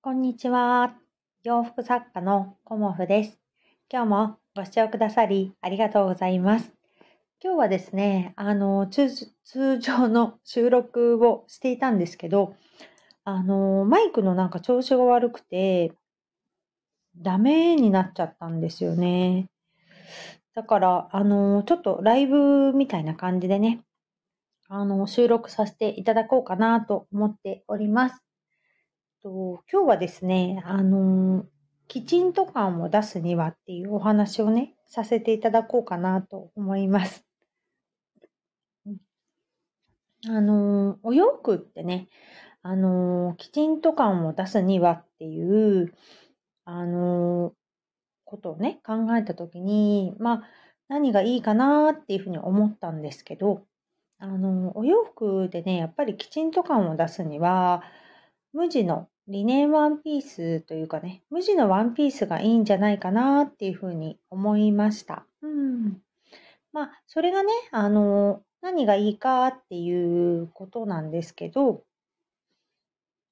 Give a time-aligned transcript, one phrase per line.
[0.00, 0.94] こんにちは。
[1.44, 3.38] 洋服作家のコモフです。
[3.92, 6.72] 今日もご視聴くださりありがとうございます。
[7.42, 9.08] 今日はですね、あの、通
[9.78, 12.54] 常の収録をしていたんですけど、
[13.24, 15.92] あの、マイクのなんか調子が悪くて、
[17.16, 19.46] ダメになっちゃったんですよね。
[20.54, 23.84] だから、あの、ちょっとライブみたいな感じでね、
[24.68, 28.22] あの、収録させていただこうかなと思っております。
[29.22, 31.46] と今日はですね、あの、
[31.88, 37.24] きちんと感を出すにはっていうお話をね、させていただこうかなと思います。
[40.26, 42.08] あの、お洋服ってね、
[42.62, 45.94] あの、きちんと感を出すにはっていう、
[46.66, 47.54] あの、
[48.24, 50.42] ことをね、考えたときに、まあ、
[50.88, 53.64] 何がいいかなっていうふうに思ったんですけど、
[54.20, 57.82] あの、お洋服でね、やっぱりきちんと感を出すには、
[58.52, 65.24] 無地のリネンワンピースというかね、無地のワンピースがいいんじゃないかなっていうふうに思いました。
[65.42, 66.02] うん。
[66.72, 71.84] まあ、それがね、あの、何がいいかっていうことなんですけど、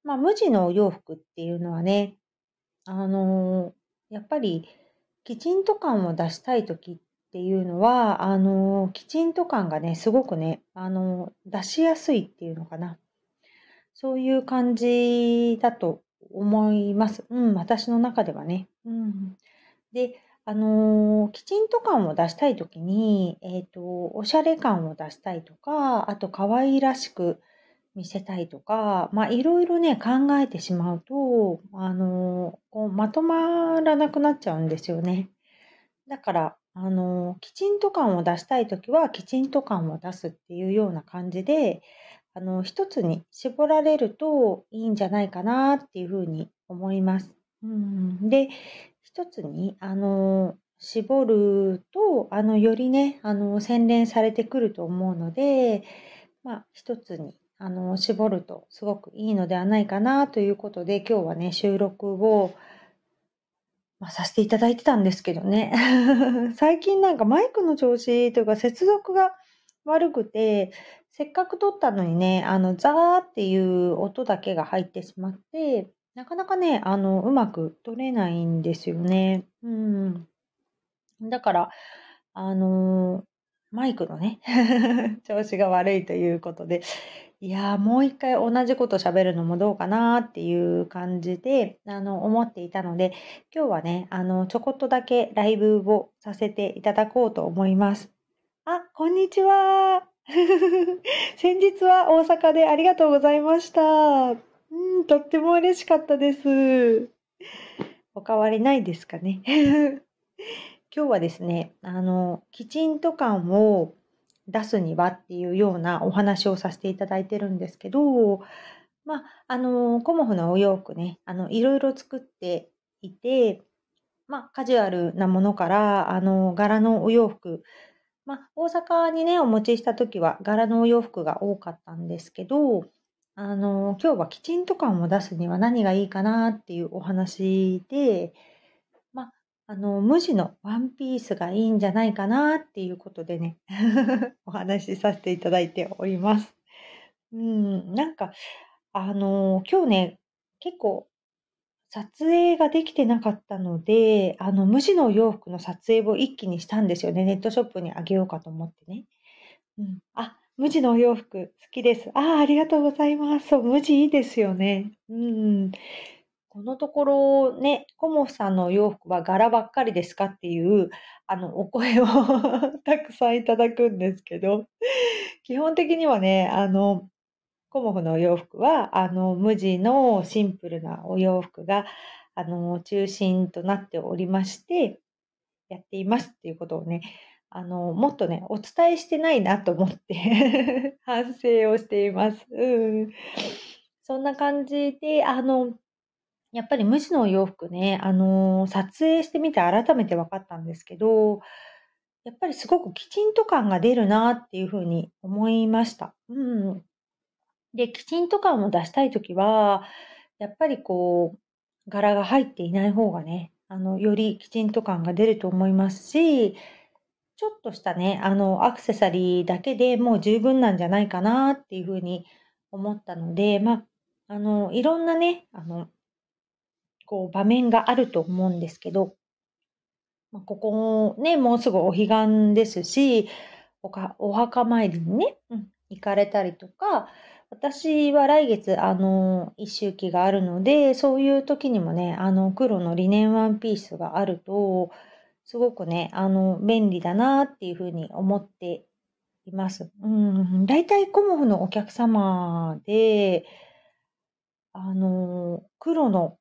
[0.05, 2.14] まあ、無地のお洋服っていうのはね、
[2.84, 3.75] あの、
[4.09, 4.69] やっぱり
[5.25, 6.97] きちんと感を出したい時っ
[7.37, 12.97] ていうのは、あの、きちんと感がね、すごくね、あの、出しやすいっていうのかな。
[13.92, 16.01] そういう感じだと
[16.33, 17.25] 思います。
[17.29, 18.69] うん、私の中ではね。
[18.87, 19.37] うん。
[19.92, 23.83] で、あのー、きちんと感を出したいときに、えっ、ー、と、
[24.14, 27.42] おしゃれ感を出したいとか、あと可愛らしく
[27.95, 35.29] 見せたいとか、まあ、いろいろね、考えてしまうと、あのー、こうまとまらなくなっちゃうんですよね。
[36.09, 41.80] だから、あのきちんと感を出したいときは、きちんと感を出すっていうような感じで、
[42.34, 47.33] あの、一つに絞られるといいんじゃないかなっていうふうに思います。
[47.62, 48.51] うん、で、
[49.02, 55.83] 一つに、あの、絞ると、あの、よりね、あの、洗練されてくると思うので、
[56.45, 62.52] まあ、一つに、あの、絞るとすごくいいのではないかなということで、今日はね、収録を、
[63.98, 65.73] まあ、させていただいてたんですけどね。
[66.57, 69.34] 最近なんかマイクの調子というか接続が
[69.84, 70.73] 悪くて、
[71.12, 79.46] せっかく撮ったのにね、あの、ザーっていう音だけが入ってしまって、なかなかね、あの、うまく取れないんですよね。
[79.62, 80.28] うん。
[81.23, 81.70] だから、
[82.34, 83.24] あのー、
[83.70, 84.40] マイクのね
[85.27, 86.83] 調子が悪いということで、
[87.41, 93.13] いやー、もう一回同じこと喋るのもどうかなっていう感じで、あの、思っていたので、
[93.55, 98.11] 今日はね、あの、ちょこっとだけライブをさせていただこうと思います。
[98.64, 100.08] あ、こんにちは。
[101.36, 103.83] 先日は大阪でありがとうございました。
[103.83, 104.35] う
[105.02, 107.11] ん、とっても嬉しかったです。
[108.14, 109.42] お変わりないですかね。
[110.91, 113.92] 今日はですね、あの、きちんと感を
[114.48, 118.40] 出すにはっていうようなお話をさせていただいてるんですけど、
[119.05, 122.70] まあ、あの、コモフのお洋服ね、あの、いろいろ作って
[123.02, 123.62] いて、
[124.29, 127.62] まあ、カジュアルなものから、あの、柄のお洋服、
[128.25, 132.84] まあ、大阪にね、お持ちした時は柄のお洋服が多かったんですけど、
[133.37, 138.32] あの、今日はきちんと感を出すには何がいいかなっていうお話で、
[139.69, 143.58] あの、無地のワンピースがいいんじゃないかなっていうことでね
[144.46, 146.54] お話しさせていただいております。
[147.32, 148.32] うん、なんか、
[148.93, 150.20] あの、今日ね、
[150.60, 151.08] 結構
[151.90, 157.25] 撮影ができてなかったので、あの、無地のお洋服の撮影を一気にしたんですよね。
[157.25, 159.04] ネットショップにあげようかと思ってね。
[159.78, 159.98] うん。
[160.14, 162.10] あ、無地のお洋服好きです。
[162.14, 163.48] ああ、ありがとうございます。
[163.48, 164.93] そう、無地いいですよね。
[165.08, 165.72] うん。
[166.56, 170.88] このところね、コモフさんのお洋服は柄ばっかりですかっていう、
[171.26, 172.06] あの、お声を
[172.82, 174.66] たくさんいただくんですけど、
[175.42, 177.10] 基本的にはね、あの、
[177.69, 181.84] コモフのお洋服は、あの、無地のシンプルなお洋服が、
[182.34, 184.98] あの、中心となっておりまして、
[185.69, 187.02] やっていますっていうことをね、
[187.50, 192.46] あの、もっとね、お伝えしてないなと思って 反省をしています。
[192.50, 192.66] う
[193.04, 193.12] ん。
[194.04, 195.75] そんな感じで、あの、
[196.56, 201.41] やっぱり無地のお洋服ね、あの、撮影してみて改めて分かったんですけど、
[202.25, 206.14] やっぱりすごくきちんと感が出るなっていうふうに思いました。
[206.31, 206.82] うん。
[207.75, 209.85] で、きちんと感を出したいときは、
[210.38, 222.25] やっぱりこう、柄が入っていない方がね、あの、よりきちんと感が出ると思いますし、ちょっとしたね、あの、アクセサリーだけでもう十分なんじゃないかなっていうふうに
[222.70, 223.87] 思ったので、まあ、
[224.29, 225.88] あの、いろんなね、あの、
[227.06, 229.14] こう、場面があると思うんですけど、
[230.32, 233.29] まあ、ここね、もうすぐお彼岸ですし、
[233.82, 237.08] おかお墓参りにね、うん、行かれたりとか、
[237.50, 244.91] 私は来月、あの、一周期があるので、そういう時にもね、あの、黒のリネンワンピースがあると、
[245.44, 248.85] すごくね、あの、便利だなっていうふうに思って
[249.47, 249.91] います。
[250.03, 253.47] うん、大体コモフのお客様で、
[254.73, 256.38] あの、黒の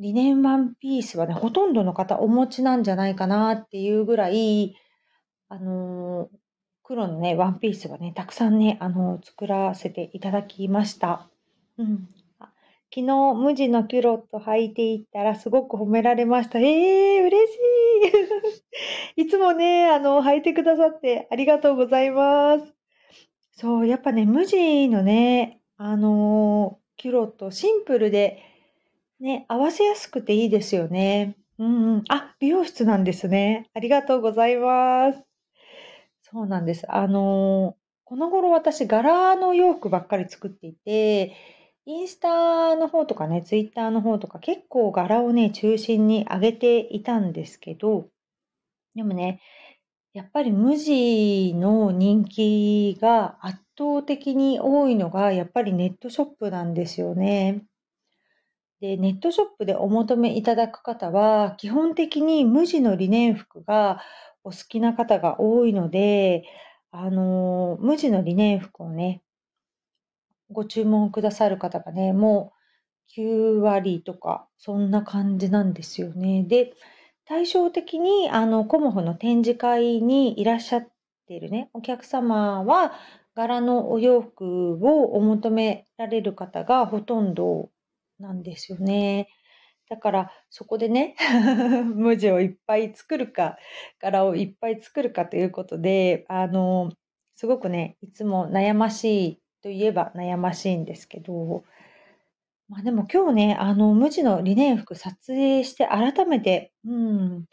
[0.00, 4.74] リネンワンピースはね、ほとんどの方お持ちなんじゃないかなっていうぐらい、
[5.50, 6.30] あの、
[6.82, 11.28] 黒のね、ワンピースがね、たくさんね、あの、作らせていただきました。
[11.76, 12.08] うん。
[12.92, 16.58] 昨日、無地のキュロット履いていったらすごく褒められました。
[16.58, 17.56] ええー、嬉し
[19.16, 19.22] い。
[19.22, 22.74] いつもね、あの、履いてくださってありがとうございます。
[23.52, 28.42] そう、やっぱね、無地のね、あの、キュロット、シンプルで、
[29.20, 31.36] ね、合わせやすくていいですよね。
[31.58, 32.04] うんうん。
[32.08, 33.66] あ、美容室なんですね。
[33.74, 35.22] ありがとうございます。
[36.22, 36.90] そうなんです。
[36.90, 41.36] あの、この頃私、柄の洋服ばっかり作っていて、
[41.86, 48.08] インスタの方とかね、ツイッターの方とか結構柄をね、中心に上げていたんですけど、
[48.94, 49.40] でもね、
[50.14, 57.64] やっぱり無地の人気が圧倒的に多いのが、やっぱりネットショップなんですよね。
[58.80, 64.00] で、ネットショップでお求めいただく方は、基本的に無地のリネン服が
[64.42, 66.44] お好きな方が多いので、
[66.90, 69.22] あの、無地のリネン服をね、
[70.50, 72.52] ご注文くださる方がね、も
[73.16, 76.42] う9割とか、そんな感じなんですよね。
[76.44, 76.72] で、
[77.26, 80.88] 対照的に、あの、コモフの展示会にいらっしゃっ
[81.26, 82.92] ているね、お客様は、
[83.34, 87.70] 柄のお洋服をお求められる方がほとんど
[88.20, 89.28] なんですよね。
[89.88, 91.16] だからそこでね
[91.96, 93.56] 無地をいっぱい作るか
[94.00, 96.92] 柄をいっぱい作るかということであの
[97.34, 101.64] すごくねいつも悩ましいといえば悩ましいんですけど、
[102.68, 107.46] まあでも今日ね、あの、無地のリネン服撮影して改めて、うん、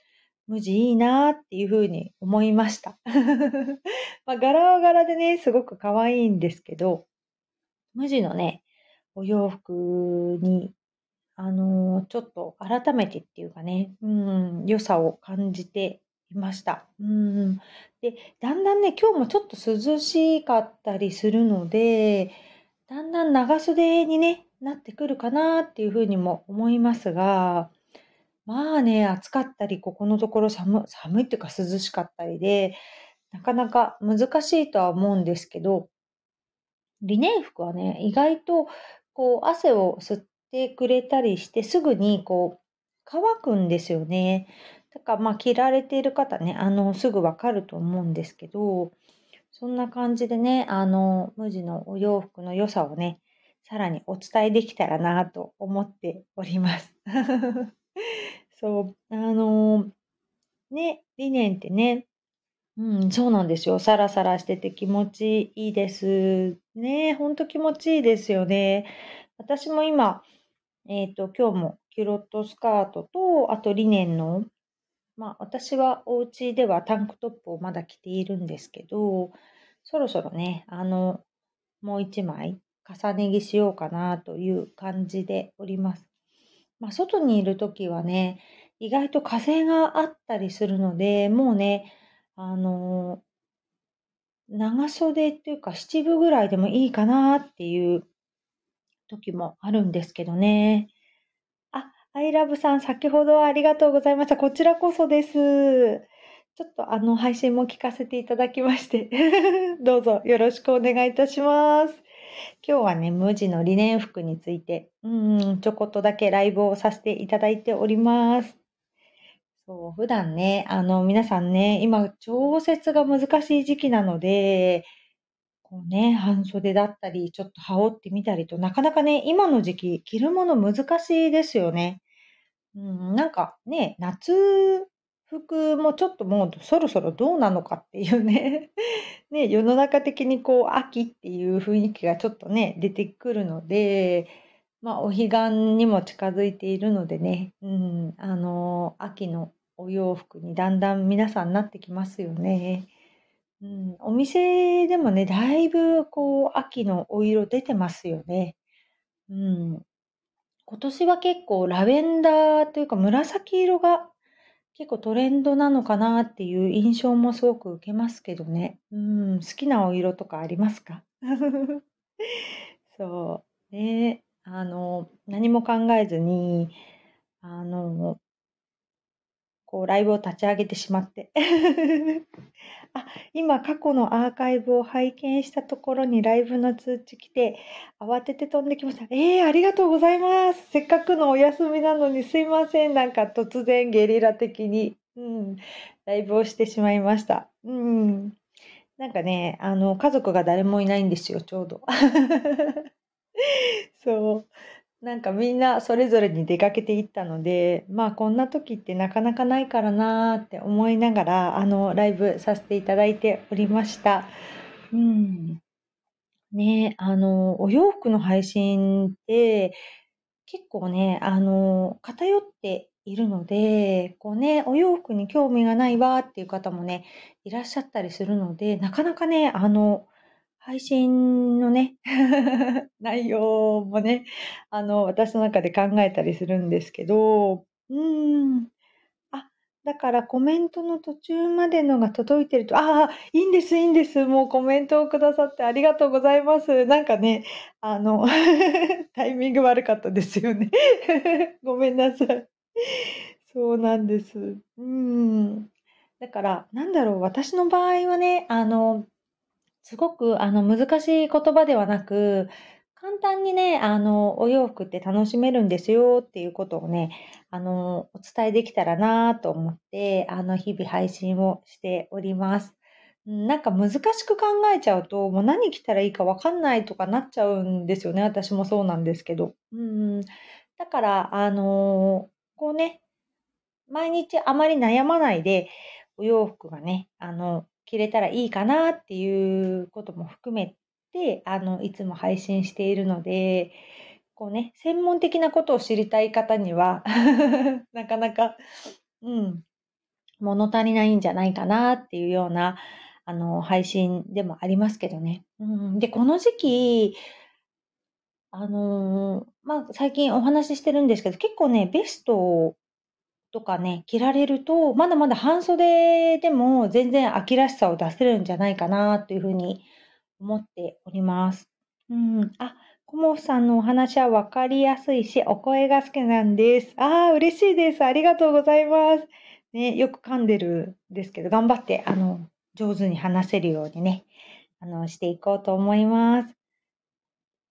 [0.47, 2.97] 無地いいなっていうふうに思いました。
[4.25, 7.07] まあ柄は柄でね、すごく可愛いんですけど、
[7.93, 8.63] 無地のね、
[9.17, 9.71] お洋服
[10.41, 10.73] に、
[11.35, 16.85] あのちょっと改めてっていうかね、うん、良さを感じていました。
[16.99, 17.57] うん。
[18.01, 22.31] で、だんだんね、今日もちょっと涼しかったりするので、
[22.87, 27.71] だんだん長袖にね、なってくるかなっていうふうにも思いますが、
[28.45, 32.75] まあね、暑かったり、ここのところ寒寒いっていうか涼しかったりで、
[33.31, 35.89] なかなか難しいとは思うんですけど、
[37.01, 38.67] リネン服はね、意外と
[39.17, 42.59] こう汗を吸ってくれたりして、すぐにこう
[43.03, 44.47] 乾くんですよね。
[44.93, 48.91] だからまあ着られている方ね、あの、すぐわかると思うんですけど、
[49.49, 53.19] そんな感じでね、あの、無地のお洋服の良さをね、
[53.63, 56.93] さらにお伝えできたらなと思っております。
[58.61, 59.87] そう、あの、
[60.69, 62.05] ね、リネンってね、
[62.77, 63.79] うん、そうなんですよ。
[63.79, 66.57] サラサラしてて気持ちいいです。
[66.75, 68.85] ね、ほんと気持ちいいですよね。
[69.37, 70.21] 私も今、
[70.87, 74.45] えっ、と、今日もキュロットスカートと、あとリネンの
[75.17, 79.31] まあ、私はお家ではタンクトップをまだ着ているんですけど、
[79.83, 81.21] そろそろね、あの、
[81.81, 86.05] もう一枚重ね着しようかなという感じでおります。
[86.79, 88.39] まあ、外にいるときはね、
[88.79, 91.91] 意外と風があったりするので、もうね、
[92.39, 93.23] あの、
[94.47, 98.03] 長袖っていうか七分ぐらいでもいいかなっていう
[99.09, 100.87] 時もあるんですけどね。
[101.71, 104.37] あアイラブさん、先ほどはありがとうございました。
[104.37, 105.33] こちらこそです。
[105.33, 109.09] ちょっとあの配信も聞かせていただきまして
[109.81, 112.03] どうぞよろしくお願いいたします。
[112.67, 115.09] 今日はね、無地のリネン服について、う
[115.53, 118.56] ん、ちょこっとだけライブをさせていただいております。
[119.67, 124.85] そう、普段ね、あの、皆さんね、今、調節が難しい時期なので、
[125.63, 132.01] こうね、半袖だったり、ちょっと羽織ってみたりと、なかなかね、今の時期、着るもの難しいですよね。
[132.75, 134.33] うん、なんかね、夏
[135.27, 138.71] 服もちょっともうそろそろどうなのかっていうね
[139.31, 144.27] ね、世の中的にこう秋っていう雰囲気がちょっとね、出てくるので、
[144.81, 152.87] まあお彼岸にも近づいているのでね、うん、あの、秋のお洋服にだんだん皆さんなってきますよね。
[153.61, 158.55] うん、お店でもね、だいぶこう、秋のお色出てますよね。
[159.29, 159.83] うん。
[160.65, 164.09] 今年は結構ラベンダーというか紫色が
[164.75, 168.79] 結構トレンドなのかなっていう印象もすごく受けますけどね。
[168.91, 171.03] うん、好きなお色とかありますか？
[172.97, 173.75] そう。
[173.75, 176.69] ねあの、何も考えずに、
[177.41, 178.19] あの、
[179.67, 181.29] こう、ライブを立ち上げてしまって。
[182.93, 187.59] あ、今、過去のアーカイブを拝見したところにライブの通知来て、
[187.99, 189.03] 慌てて飛んできました。
[189.11, 190.71] えー、ありがとうございます。
[190.71, 192.93] せっかくのお休みなのにすいません。
[192.93, 195.55] なんか突然ゲリラ的に、うん、
[196.05, 197.49] ライブをしてしまいました。
[197.65, 198.33] うん。
[198.97, 201.81] なんかね、あの、家族が誰もいないんですよ、ちょうど。
[204.03, 204.47] そう。
[205.07, 214.25] なんかみんなそれぞれに出かけていったので、まあこんな時ってなかなかないからなーって思いながら、あの、ライブさせていただいておりました。
[214.91, 215.61] うん。
[216.51, 219.73] ねあの、お洋服の配信って
[220.45, 227.05] 結構ね、あの、偏っているので、こうね、お洋服に興味がないわっていう方もね、
[227.45, 230.05] いらっしゃったりするので、なかなかね、あの、
[230.67, 231.95] 配信のね
[232.99, 234.25] 内容もね、
[234.69, 238.67] あの、私の中で考えたりするんですけど、うん。
[239.31, 239.49] あ、
[239.85, 244.25] だからコメントの途中までのが届いてると、ああ、いいんです、いいんです。
[244.25, 246.85] もうコメントをくださってありがとうございます。
[246.85, 247.45] なんかね、
[247.79, 248.25] あの
[249.15, 250.69] タイミング悪かったですよね
[251.63, 252.47] ごめんなさい。
[253.53, 254.57] そうなんです。
[254.77, 255.69] うん。
[256.19, 259.07] だから、なんだろう、私の場合はね、あの、
[259.89, 262.49] すごく、あの、難しい言葉ではなく、
[262.93, 267.11] 簡単にね、あの、お洋服って楽しめるんですよっていうことをね、
[267.51, 272.75] あの、お伝えできたらなと思って、あの、日々配信をしております。
[273.25, 278.23] なんか難しく考えちゃうと、もう何着たらいいかわかんないとかなっちゃうんですよね。
[278.23, 279.55] 私もそうなんですけど。
[279.71, 280.21] うん。
[280.77, 282.99] だから、あのこうね、
[283.89, 285.69] 毎日あまり悩まないで、
[286.17, 290.75] お洋服がね、あの、着れたらいいかなっていうことも含め
[291.13, 293.71] て、あの、いつも配信しているので、
[294.35, 297.03] こうね、専門的なことを知りたい方には
[297.93, 298.55] なかなか、
[299.23, 299.63] うん、
[300.39, 302.77] 物足りないんじゃないかなっていうような、
[303.25, 305.43] あの、配信でもありますけどね。
[305.59, 307.17] うん、で、この時期、
[308.51, 312.75] あのー、まあ、最近お話ししてるんですけど、結構ね、ベストを
[313.51, 319.83] とかね、着られると、まだまだ半袖でも全然秋らしさを出せるんじゃないかなというふうに
[320.39, 321.69] 思っております。
[322.09, 322.51] うん。
[322.59, 322.75] あ、
[323.05, 326.93] コモフさんのお話は分かりやすいし、お声が好きなんです。
[326.97, 328.03] ああ、嬉しいです。
[328.03, 329.27] ありがとうございます。
[329.73, 334.25] ね、よく噛んでるんですけど、頑張って、あの、上手に話せるようにね、
[334.79, 336.55] あの、していこうと思います。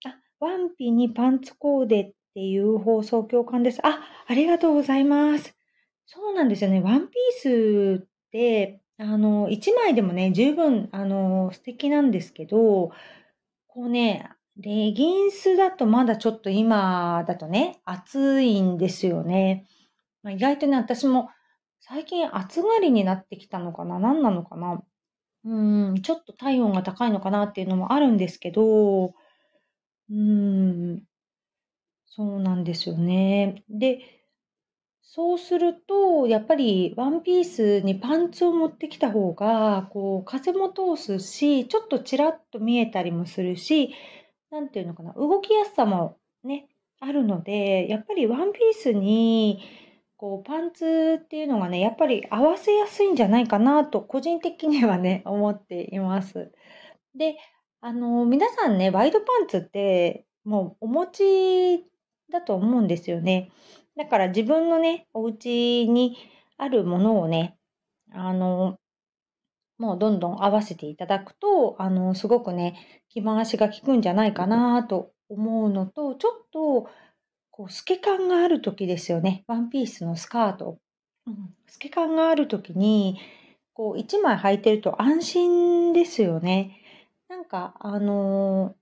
[0.04, 3.80] あ、ワンピにパンツコーデっていう放送共感です。
[3.87, 5.56] あ、ありがとうございます。
[6.07, 6.81] そうなんですよね。
[6.81, 12.93] ワンピースって、あの、1枚でもね、十分、あの、素敵なんですけど、
[13.67, 19.67] こうね、レギンスだとまだちょっと今だとね、暑いんですよね。
[20.23, 21.31] まあ、意外とね、私も
[21.81, 24.83] 最近暑がりになってきたのかな何なのかな
[25.45, 29.15] うん、ちょっと体温が高いのかなっていうのもあるんですけど、
[30.11, 31.03] うん、
[32.07, 33.63] そうなんですよね。
[33.69, 34.01] で、
[35.09, 43.95] そうすると、やっぱりワンピースにパンツを持ってきた方が、こう、風も通すし、ちょっとちらっと見えたりもするし、
[44.51, 49.61] なんていうのかな、動きやすさもね、あるので、やっぱりワンピースに、
[50.17, 56.51] こう、パンツっていうのがね、やっぱり合わせやすいんじゃないかなと、個人的にはね、 思っています。
[57.15, 57.37] で、
[57.81, 61.87] あの、皆さんね、ワイドパンツって、もうお持ち
[62.31, 63.53] だと思うんですよね。
[63.97, 66.17] だから自分のね、お家に
[66.59, 67.57] あるものをね、
[68.12, 68.79] あの、
[69.79, 76.88] もうどんどん合わせていただくと、あの、すごくね、着回しが効くんじゃないかなと思うのと、ちょっと、
[77.50, 79.45] こう、透け感がある時ですよね。
[79.47, 80.79] ワンピースのスカート。
[81.26, 83.19] うん、透け感がある時に、
[83.75, 86.81] こう、一枚履いてると安心ですよね。
[87.29, 88.75] なんか、あの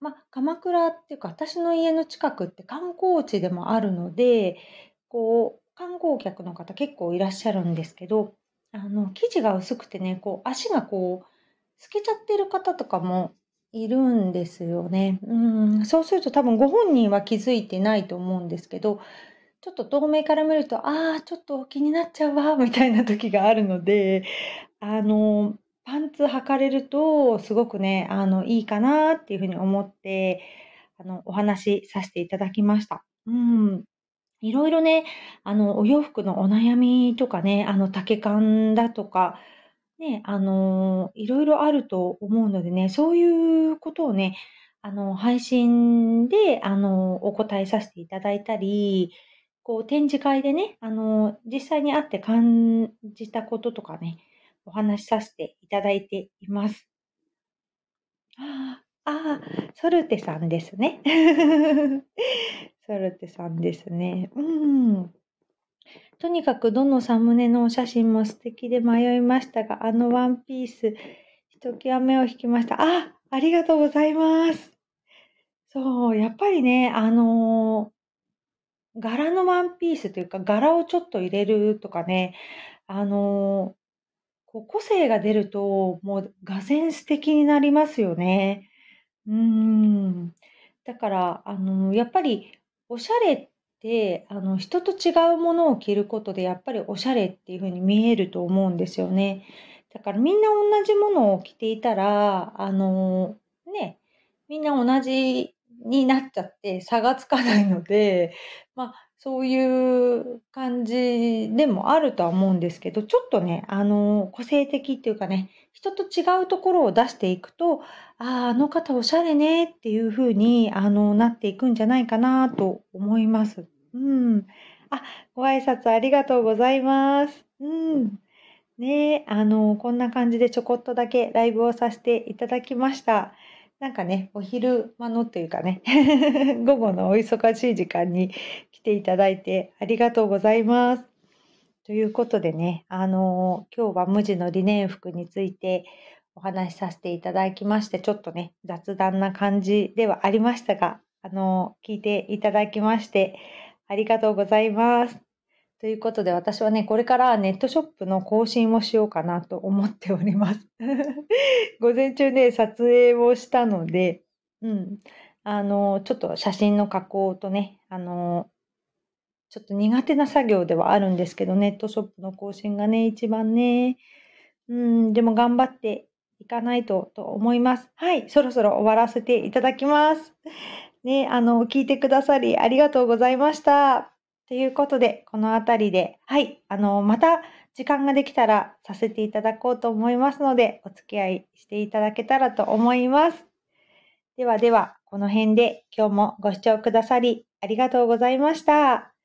[0.00, 4.56] ま、鎌倉っていうか、私の家の近くって観光地でもあるので、
[5.08, 8.34] こう、観光客の方結構いらっしゃるんですけど、
[8.72, 11.26] あの、生地が薄くてね、こう、足がこう、
[11.82, 13.32] 透けちゃってる方とかも
[13.72, 15.18] いるんですよね。
[15.26, 15.34] う
[15.80, 19.00] ん、そうすると多分ご本人は気づいてないと思うんですけど、
[19.62, 24.24] ちょっと遠目から見ると、ああ、ちょっと気になっちゃうわ、みたいな時があるので、
[24.80, 25.56] あの、
[25.88, 30.42] パンツ履かれると、すごくね、あの、いいかなっていうふうに思って、
[30.98, 33.06] あの、お話しさせていただきました。
[33.26, 33.84] うん。
[34.42, 35.06] いろいろね、
[35.44, 39.40] あの、お洋服のお悩みとかね、あの、丈感だとか、
[39.98, 44.36] ね、あの、いろいろあると思うのでね、そういうことをね、
[44.82, 49.12] あの、配信で、あの、お答えさせていただいたり、
[49.62, 54.18] こう、展示会でね、あの、実際に会って感じたこととかね、
[54.68, 56.88] お話しさせていただいています。
[58.38, 59.40] ああ、
[59.74, 61.00] ソルテさんですね。
[62.86, 64.30] ソルテさんですね。
[64.34, 65.14] うん。
[66.18, 70.94] とにかくどのサムネのお写真も素敵で迷いましたが、あのワンピース、
[71.48, 72.76] ひときわ目を引きました。
[72.78, 74.72] あ、ありがとうございます。
[75.68, 82.34] そう、やっぱりね、あのー、柄のワンピースというか、柄をちょっと入れるとかね、
[82.86, 83.77] あのー、
[84.52, 88.70] こう個性が出ると、もう、がぜん素敵になりますよね。
[89.26, 90.34] うーん。
[90.86, 92.52] だから、あの、やっぱり、
[92.88, 93.48] おしゃれっ
[93.80, 99.44] て、あの、人と違うものを着ることで、やっぱりおしゃれっていう風に見えると思うんですよね。
[99.94, 103.36] だからみんな同じものを着ていたら、あの、
[103.72, 103.98] ね、
[104.48, 108.34] みんな同じになっちゃって差がつかないので、
[108.74, 117.82] まあ、そういう感じでもあるとは思うんですけど、ちょっとね、あの、個性的っていうかね、人と違うところを出していくと、
[118.18, 123.66] ああ、あの方おしゃれねっていう風に、あの、なっていくんじゃないかなと思います。
[123.92, 124.46] うん。
[124.90, 125.02] あ、
[125.34, 127.44] ご挨拶ありがとうございます。
[127.60, 128.18] うん。
[128.78, 133.32] ねあの、こんな感じでちょこっとだけライブをさせていただきました。
[133.80, 135.82] なんかね、お昼間のっていうかね、
[136.66, 138.34] 午後のお忙しい時間に
[138.78, 141.04] 来ていただいてありがとうございます。
[141.84, 145.84] ということでね、あの今日は無地のリネン服について
[146.36, 153.36] お話しさせていただきまして、ちょっとね、雑談な感じではありましたが、あの聞いていただきまして
[153.88, 155.18] ありがとうございます。
[155.80, 160.60] ということで私はね、これからネットショップの更新をしようかなと思っております。
[161.80, 164.22] 午前中ね、撮影をしたので、
[164.62, 164.98] うん。
[165.42, 168.50] あの、ちょっと写真の加工とね、あの、
[169.50, 173.96] ちょっと苦手な作業ではあるんですけど、ネットショップの更新がね、一番ね、
[174.68, 176.08] うん、でも頑張って
[176.40, 177.90] いかないとと思います。
[177.96, 180.34] はい、そろそろ終わらせていただきます。
[181.04, 184.12] ね、あの、聞いてくださりありがとうございました。
[184.48, 187.42] ということで、このあたりで、はい、あの、また
[187.74, 193.46] 時間ができたらさせていただこうと思いますので、お付き合いしていただけたらと思います。
[194.36, 199.17] ではでは、この辺で今日もご視聴くださりありがとうございました。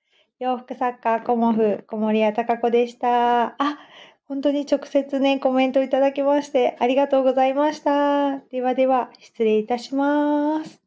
[0.43, 3.55] 洋服作家コモフ小森屋隆子でした。
[3.63, 3.79] あ、
[4.27, 8.39] 本当に直接ね、コメントいただきましてありがとうございました。
[8.49, 10.82] ではでは、失礼いたします。